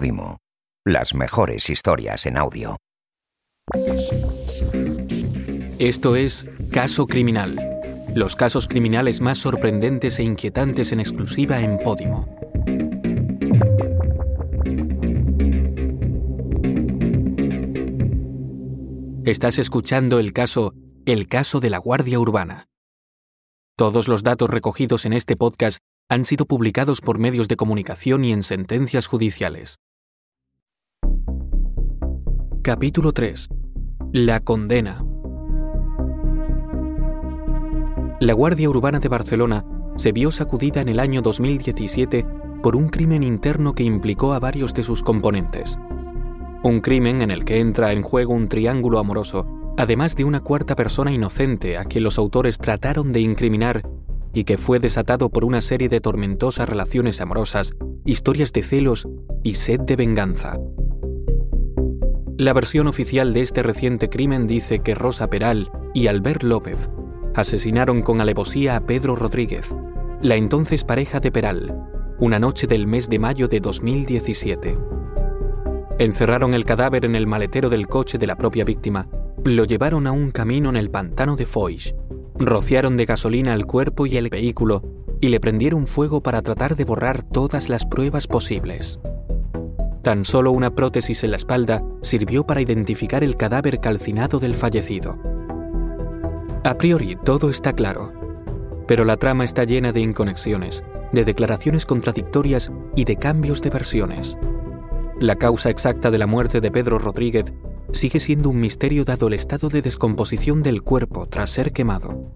[0.00, 0.38] Podimo.
[0.86, 2.78] Las mejores historias en audio.
[5.78, 7.58] Esto es Caso Criminal.
[8.14, 12.34] Los casos criminales más sorprendentes e inquietantes en exclusiva en Podimo.
[19.26, 20.72] Estás escuchando el caso
[21.04, 22.68] El caso de la Guardia Urbana.
[23.76, 28.32] Todos los datos recogidos en este podcast han sido publicados por medios de comunicación y
[28.32, 29.76] en sentencias judiciales.
[32.62, 33.48] Capítulo 3.
[34.12, 35.02] La condena.
[38.20, 39.64] La Guardia Urbana de Barcelona
[39.96, 42.26] se vio sacudida en el año 2017
[42.62, 45.78] por un crimen interno que implicó a varios de sus componentes.
[46.62, 49.46] Un crimen en el que entra en juego un triángulo amoroso,
[49.78, 53.88] además de una cuarta persona inocente a quien los autores trataron de incriminar
[54.34, 57.72] y que fue desatado por una serie de tormentosas relaciones amorosas,
[58.04, 59.08] historias de celos
[59.42, 60.58] y sed de venganza.
[62.40, 66.88] La versión oficial de este reciente crimen dice que Rosa Peral y Albert López
[67.34, 69.74] asesinaron con alevosía a Pedro Rodríguez,
[70.22, 71.86] la entonces pareja de Peral,
[72.18, 74.78] una noche del mes de mayo de 2017.
[75.98, 79.06] Encerraron el cadáver en el maletero del coche de la propia víctima,
[79.44, 81.94] lo llevaron a un camino en el pantano de Foix
[82.38, 84.80] Rociaron de gasolina el cuerpo y el vehículo
[85.20, 88.98] y le prendieron fuego para tratar de borrar todas las pruebas posibles.
[90.02, 95.18] Tan solo una prótesis en la espalda sirvió para identificar el cadáver calcinado del fallecido.
[96.64, 98.12] A priori todo está claro,
[98.86, 104.38] pero la trama está llena de inconexiones, de declaraciones contradictorias y de cambios de versiones.
[105.18, 107.52] La causa exacta de la muerte de Pedro Rodríguez
[107.92, 112.32] sigue siendo un misterio dado el estado de descomposición del cuerpo tras ser quemado.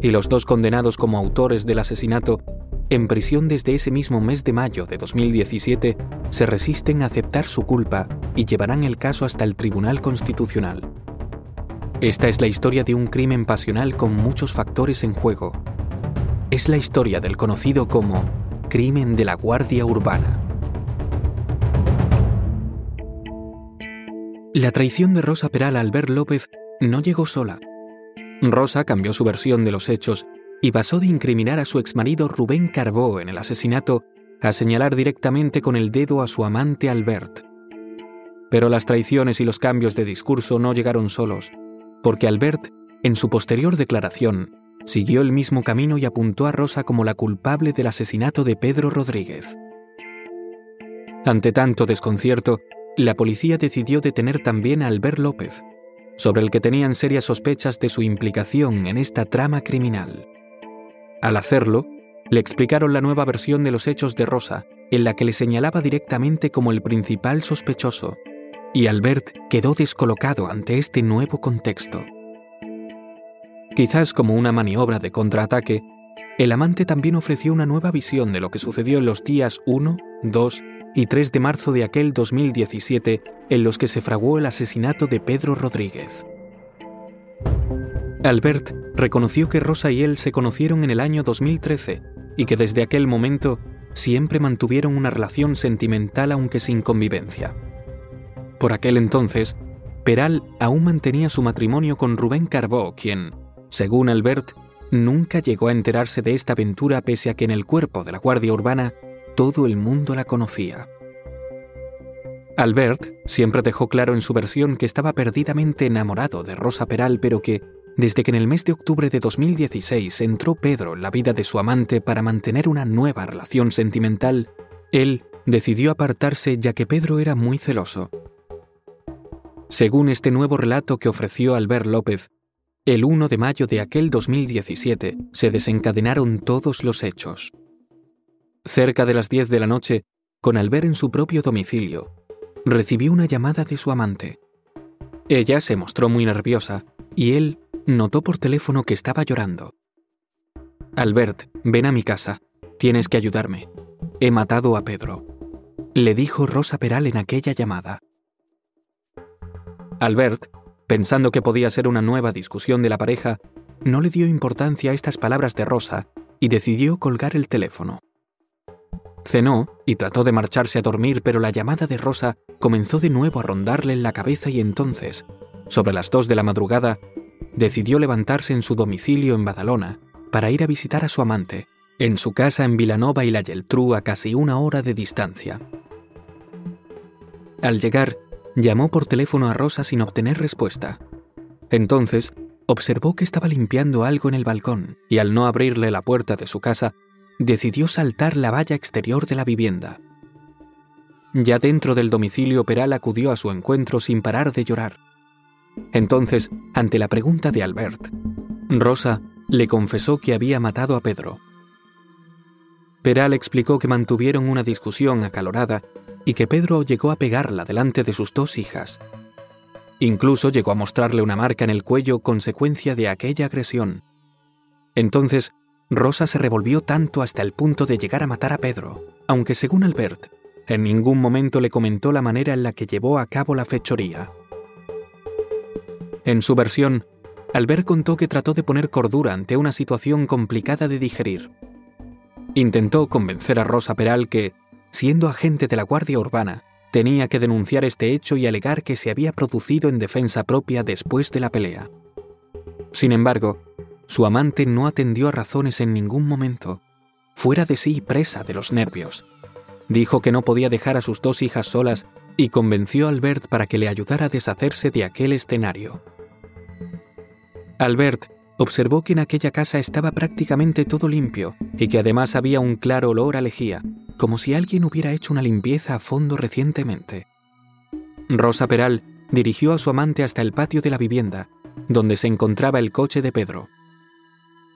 [0.00, 2.40] Y los dos condenados como autores del asesinato,
[2.90, 5.96] en prisión desde ese mismo mes de mayo de 2017,
[6.30, 10.90] se resisten a aceptar su culpa y llevarán el caso hasta el Tribunal Constitucional.
[12.00, 15.52] Esta es la historia de un crimen pasional con muchos factores en juego.
[16.50, 18.24] Es la historia del conocido como
[18.68, 20.40] crimen de la Guardia Urbana.
[24.52, 26.50] La traición de Rosa Peral a Albert López
[26.80, 27.60] no llegó sola.
[28.42, 30.26] Rosa cambió su versión de los hechos
[30.62, 34.04] y pasó de incriminar a su exmarido Rubén Carbó en el asesinato
[34.40, 37.40] a señalar directamente con el dedo a su amante Albert.
[38.50, 41.52] Pero las traiciones y los cambios de discurso no llegaron solos,
[42.02, 42.68] porque Albert,
[43.02, 44.56] en su posterior declaración,
[44.86, 48.90] siguió el mismo camino y apuntó a Rosa como la culpable del asesinato de Pedro
[48.90, 49.56] Rodríguez.
[51.24, 52.58] Ante tanto desconcierto,
[52.96, 55.62] la policía decidió detener también a Albert López,
[56.16, 60.26] sobre el que tenían serias sospechas de su implicación en esta trama criminal.
[61.22, 61.86] Al hacerlo,
[62.30, 65.82] le explicaron la nueva versión de los hechos de Rosa, en la que le señalaba
[65.82, 68.16] directamente como el principal sospechoso,
[68.72, 72.04] y Albert quedó descolocado ante este nuevo contexto.
[73.76, 75.82] Quizás como una maniobra de contraataque,
[76.38, 79.98] el amante también ofreció una nueva visión de lo que sucedió en los días 1,
[80.22, 80.62] 2
[80.94, 85.20] y 3 de marzo de aquel 2017 en los que se fraguó el asesinato de
[85.20, 86.24] Pedro Rodríguez.
[88.24, 92.02] Albert reconoció que Rosa y él se conocieron en el año 2013
[92.36, 93.58] y que desde aquel momento
[93.94, 97.56] siempre mantuvieron una relación sentimental aunque sin convivencia.
[98.58, 99.56] Por aquel entonces,
[100.04, 103.34] Peral aún mantenía su matrimonio con Rubén Carbó, quien,
[103.70, 104.52] según Albert,
[104.90, 108.18] nunca llegó a enterarse de esta aventura pese a que en el cuerpo de la
[108.18, 108.92] Guardia Urbana
[109.34, 110.88] todo el mundo la conocía.
[112.56, 117.40] Albert siempre dejó claro en su versión que estaba perdidamente enamorado de Rosa Peral, pero
[117.40, 117.62] que,
[118.00, 121.44] desde que en el mes de octubre de 2016 entró Pedro en la vida de
[121.44, 124.50] su amante para mantener una nueva relación sentimental,
[124.90, 128.10] él decidió apartarse ya que Pedro era muy celoso.
[129.68, 132.30] Según este nuevo relato que ofreció Albert López,
[132.86, 137.52] el 1 de mayo de aquel 2017 se desencadenaron todos los hechos.
[138.64, 140.02] Cerca de las 10 de la noche,
[140.40, 142.14] con Albert en su propio domicilio,
[142.64, 144.40] recibió una llamada de su amante.
[145.28, 147.58] Ella se mostró muy nerviosa y él
[147.96, 149.74] notó por teléfono que estaba llorando.
[150.96, 152.38] Albert, ven a mi casa.
[152.78, 153.68] Tienes que ayudarme.
[154.20, 155.26] He matado a Pedro.
[155.94, 158.00] Le dijo Rosa Peral en aquella llamada.
[160.00, 160.46] Albert,
[160.86, 163.38] pensando que podía ser una nueva discusión de la pareja,
[163.84, 166.08] no le dio importancia a estas palabras de Rosa
[166.38, 168.00] y decidió colgar el teléfono.
[169.24, 173.40] Cenó y trató de marcharse a dormir, pero la llamada de Rosa comenzó de nuevo
[173.40, 175.26] a rondarle en la cabeza y entonces,
[175.68, 176.98] sobre las dos de la madrugada,
[177.54, 179.98] decidió levantarse en su domicilio en Badalona
[180.30, 181.66] para ir a visitar a su amante,
[181.98, 185.60] en su casa en Vilanova y la Geltrú a casi una hora de distancia.
[187.62, 188.16] Al llegar,
[188.56, 190.98] llamó por teléfono a Rosa sin obtener respuesta.
[191.70, 192.32] Entonces,
[192.66, 196.46] observó que estaba limpiando algo en el balcón y al no abrirle la puerta de
[196.46, 196.94] su casa,
[197.38, 200.00] decidió saltar la valla exterior de la vivienda.
[201.32, 204.98] Ya dentro del domicilio, Peral acudió a su encuentro sin parar de llorar.
[205.92, 208.08] Entonces, ante la pregunta de Albert,
[208.68, 211.38] Rosa le confesó que había matado a Pedro.
[213.02, 215.82] Peral explicó que mantuvieron una discusión acalorada
[216.24, 219.00] y que Pedro llegó a pegarla delante de sus dos hijas.
[219.98, 224.02] Incluso llegó a mostrarle una marca en el cuello consecuencia de aquella agresión.
[224.94, 225.52] Entonces,
[225.88, 229.82] Rosa se revolvió tanto hasta el punto de llegar a matar a Pedro, aunque según
[229.82, 230.28] Albert,
[230.68, 234.30] en ningún momento le comentó la manera en la que llevó a cabo la fechoría.
[236.24, 237.04] En su versión,
[237.54, 241.50] Albert contó que trató de poner cordura ante una situación complicada de digerir.
[242.54, 244.52] Intentó convencer a Rosa Peral que,
[244.90, 249.10] siendo agente de la Guardia Urbana, tenía que denunciar este hecho y alegar que se
[249.10, 251.88] había producido en defensa propia después de la pelea.
[252.92, 253.62] Sin embargo,
[254.06, 256.80] su amante no atendió a razones en ningún momento,
[257.34, 259.24] fuera de sí y presa de los nervios.
[259.88, 262.06] Dijo que no podía dejar a sus dos hijas solas
[262.36, 266.02] y convenció a Albert para que le ayudara a deshacerse de aquel escenario.
[267.80, 272.76] Albert observó que en aquella casa estaba prácticamente todo limpio y que además había un
[272.76, 273.82] claro olor a lejía,
[274.18, 277.26] como si alguien hubiera hecho una limpieza a fondo recientemente.
[278.28, 281.48] Rosa Peral dirigió a su amante hasta el patio de la vivienda,
[281.88, 283.70] donde se encontraba el coche de Pedro.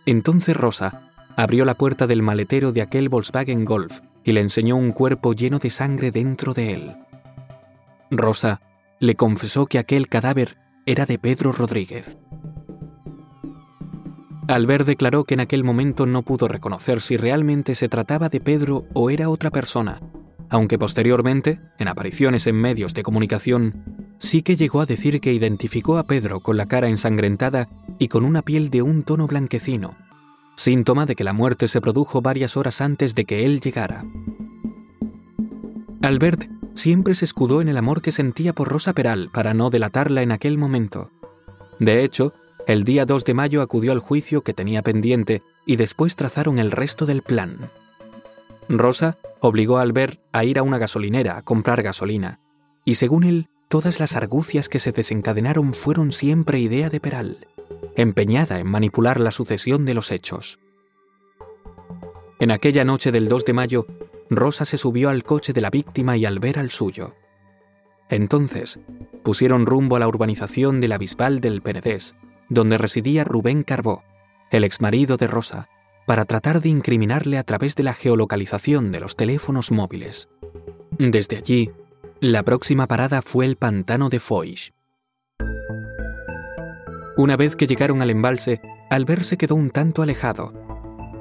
[0.07, 4.93] Entonces Rosa abrió la puerta del maletero de aquel Volkswagen Golf y le enseñó un
[4.93, 6.97] cuerpo lleno de sangre dentro de él.
[8.11, 8.63] Rosa
[8.99, 12.17] le confesó que aquel cadáver era de Pedro Rodríguez.
[14.47, 18.85] Albert declaró que en aquel momento no pudo reconocer si realmente se trataba de Pedro
[18.93, 20.01] o era otra persona,
[20.51, 25.97] aunque posteriormente, en apariciones en medios de comunicación, sí que llegó a decir que identificó
[25.97, 27.69] a Pedro con la cara ensangrentada
[27.99, 29.97] y con una piel de un tono blanquecino,
[30.57, 34.05] síntoma de que la muerte se produjo varias horas antes de que él llegara.
[36.03, 40.21] Albert siempre se escudó en el amor que sentía por Rosa Peral para no delatarla
[40.21, 41.11] en aquel momento.
[41.79, 42.35] De hecho,
[42.67, 46.71] el día 2 de mayo acudió al juicio que tenía pendiente y después trazaron el
[46.71, 47.71] resto del plan.
[48.69, 52.41] Rosa obligó a Albert a ir a una gasolinera a comprar gasolina,
[52.85, 57.49] y según él, todas las argucias que se desencadenaron fueron siempre idea de Peral,
[57.97, 60.59] empeñada en manipular la sucesión de los hechos.
[62.41, 63.87] En aquella noche del 2 de mayo,
[64.31, 67.15] Rosa se subió al coche de la víctima y Albert al suyo.
[68.09, 68.81] Entonces,
[69.23, 72.17] pusieron rumbo a la urbanización de la Bisbal del Penedés,
[72.49, 74.03] donde residía Rubén Carbó,
[74.51, 75.69] el exmarido de Rosa,
[76.07, 80.29] para tratar de incriminarle a través de la geolocalización de los teléfonos móviles.
[80.99, 81.73] Desde allí,
[82.21, 84.73] la próxima parada fue el pantano de Foix.
[87.17, 90.53] Una vez que llegaron al embalse, Albert se quedó un tanto alejado.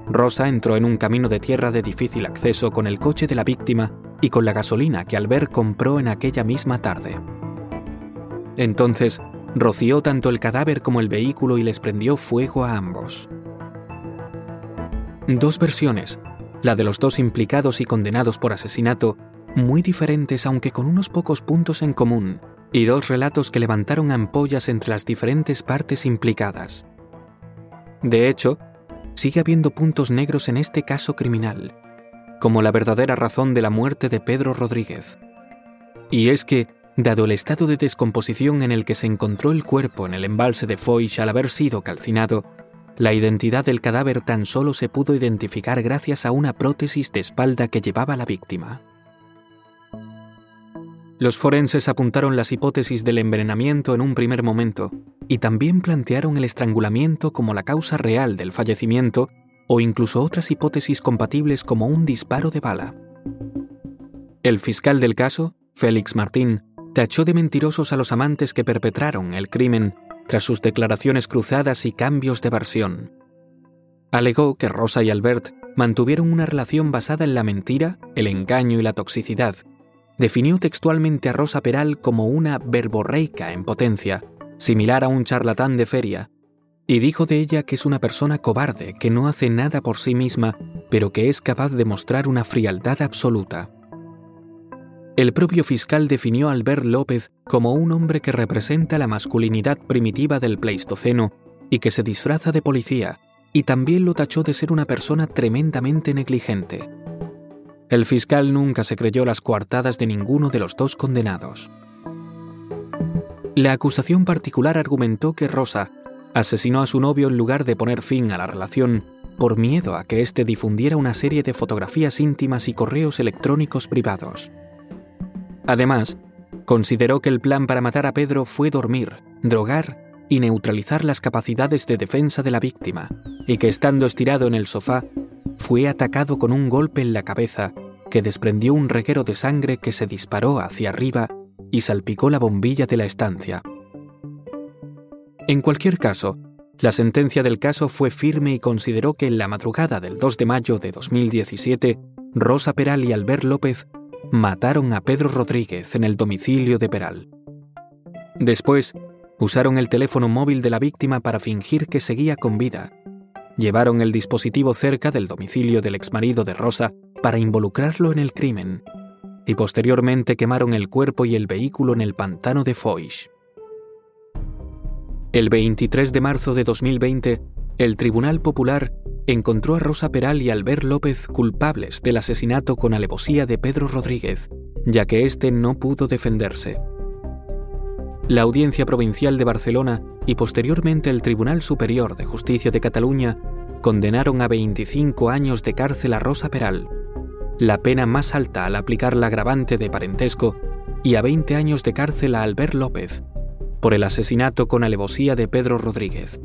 [0.08, 3.44] Rosa entró en un camino de tierra de difícil acceso con el coche de la
[3.44, 3.92] víctima
[4.22, 7.20] y con la gasolina que Albert compró en aquella misma tarde.
[8.58, 9.22] Entonces,
[9.56, 13.30] roció tanto el cadáver como el vehículo y les prendió fuego a ambos.
[15.28, 16.20] Dos versiones,
[16.62, 19.18] la de los dos implicados y condenados por asesinato,
[19.56, 22.42] muy diferentes aunque con unos pocos puntos en común,
[22.72, 26.86] y dos relatos que levantaron ampollas entre las diferentes partes implicadas.
[28.02, 28.58] De hecho,
[29.16, 31.76] sigue habiendo puntos negros en este caso criminal,
[32.42, 35.20] como la verdadera razón de la muerte de Pedro Rodríguez.
[36.10, 40.06] Y es que Dado el estado de descomposición en el que se encontró el cuerpo
[40.06, 42.46] en el embalse de Foix al haber sido calcinado,
[42.98, 47.68] la identidad del cadáver tan solo se pudo identificar gracias a una prótesis de espalda
[47.68, 48.82] que llevaba la víctima.
[51.18, 54.92] Los forenses apuntaron las hipótesis del envenenamiento en un primer momento
[55.28, 59.30] y también plantearon el estrangulamiento como la causa real del fallecimiento
[59.68, 62.96] o incluso otras hipótesis compatibles como un disparo de bala.
[64.44, 69.50] El fiscal del caso, Félix Martín, tachó de mentirosos a los amantes que perpetraron el
[69.50, 69.96] crimen
[70.28, 73.12] tras sus declaraciones cruzadas y cambios de versión.
[74.12, 78.84] Alegó que Rosa y Albert mantuvieron una relación basada en la mentira, el engaño y
[78.84, 79.56] la toxicidad.
[80.20, 84.24] Definió textualmente a Rosa Peral como una verborreica en potencia,
[84.58, 86.30] similar a un charlatán de feria,
[86.86, 90.14] y dijo de ella que es una persona cobarde que no hace nada por sí
[90.14, 90.58] misma,
[90.92, 93.72] pero que es capaz de mostrar una frialdad absoluta.
[95.16, 100.40] El propio fiscal definió a Albert López como un hombre que representa la masculinidad primitiva
[100.40, 101.32] del Pleistoceno
[101.70, 103.20] y que se disfraza de policía,
[103.54, 106.90] y también lo tachó de ser una persona tremendamente negligente.
[107.90, 111.70] El fiscal nunca se creyó las coartadas de ninguno de los dos condenados.
[113.56, 115.92] La acusación particular argumentó que Rosa
[116.34, 119.06] asesinó a su novio en lugar de poner fin a la relación
[119.38, 124.52] por miedo a que éste difundiera una serie de fotografías íntimas y correos electrónicos privados.
[125.68, 126.18] Además,
[126.66, 131.86] consideró que el plan para matar a Pedro fue dormir, drogar y neutralizar las capacidades
[131.86, 133.10] de defensa de la víctima,
[133.48, 135.04] y que estando estirado en el sofá,
[135.58, 137.74] fue atacado con un golpe en la cabeza
[138.10, 141.28] que desprendió un reguero de sangre que se disparó hacia arriba
[141.72, 143.62] y salpicó la bombilla de la estancia.
[145.48, 146.38] En cualquier caso,
[146.80, 150.46] la sentencia del caso fue firme y consideró que en la madrugada del 2 de
[150.46, 152.00] mayo de 2017,
[152.34, 153.88] Rosa Peral y Albert López
[154.32, 157.30] mataron a Pedro Rodríguez en el domicilio de Peral.
[158.40, 158.94] Después,
[159.40, 162.92] usaron el teléfono móvil de la víctima para fingir que seguía con vida.
[163.58, 168.84] Llevaron el dispositivo cerca del domicilio del exmarido de Rosa para involucrarlo en el crimen
[169.46, 173.30] y posteriormente quemaron el cuerpo y el vehículo en el pantano de Foix.
[175.34, 177.42] El 23 de marzo de 2020,
[177.78, 178.94] el Tribunal Popular
[179.28, 184.50] encontró a Rosa Peral y Albert López culpables del asesinato con alevosía de Pedro Rodríguez,
[184.86, 186.80] ya que éste no pudo defenderse.
[188.28, 193.38] La Audiencia Provincial de Barcelona y posteriormente el Tribunal Superior de Justicia de Cataluña
[193.82, 196.88] condenaron a 25 años de cárcel a Rosa Peral,
[197.60, 200.56] la pena más alta al aplicar la agravante de parentesco,
[201.04, 203.24] y a 20 años de cárcel a Albert López,
[203.82, 206.40] por el asesinato con alevosía de Pedro Rodríguez.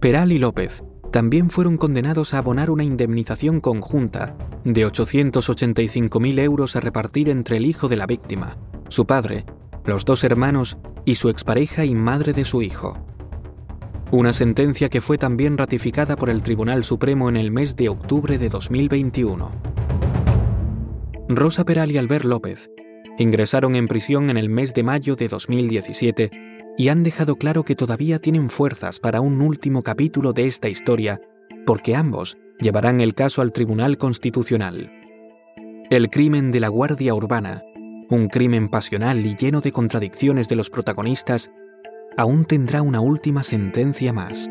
[0.00, 6.80] Peral y López también fueron condenados a abonar una indemnización conjunta de 885.000 euros a
[6.80, 8.56] repartir entre el hijo de la víctima,
[8.88, 9.44] su padre,
[9.84, 13.04] los dos hermanos y su expareja y madre de su hijo.
[14.10, 18.38] Una sentencia que fue también ratificada por el Tribunal Supremo en el mes de octubre
[18.38, 19.50] de 2021.
[21.28, 22.70] Rosa Peral y Albert López
[23.18, 26.30] ingresaron en prisión en el mes de mayo de 2017
[26.76, 31.20] y han dejado claro que todavía tienen fuerzas para un último capítulo de esta historia,
[31.66, 34.90] porque ambos llevarán el caso al Tribunal Constitucional.
[35.90, 37.62] El crimen de la Guardia Urbana
[38.12, 41.50] un crimen pasional y lleno de contradicciones de los protagonistas,
[42.16, 44.50] aún tendrá una última sentencia más.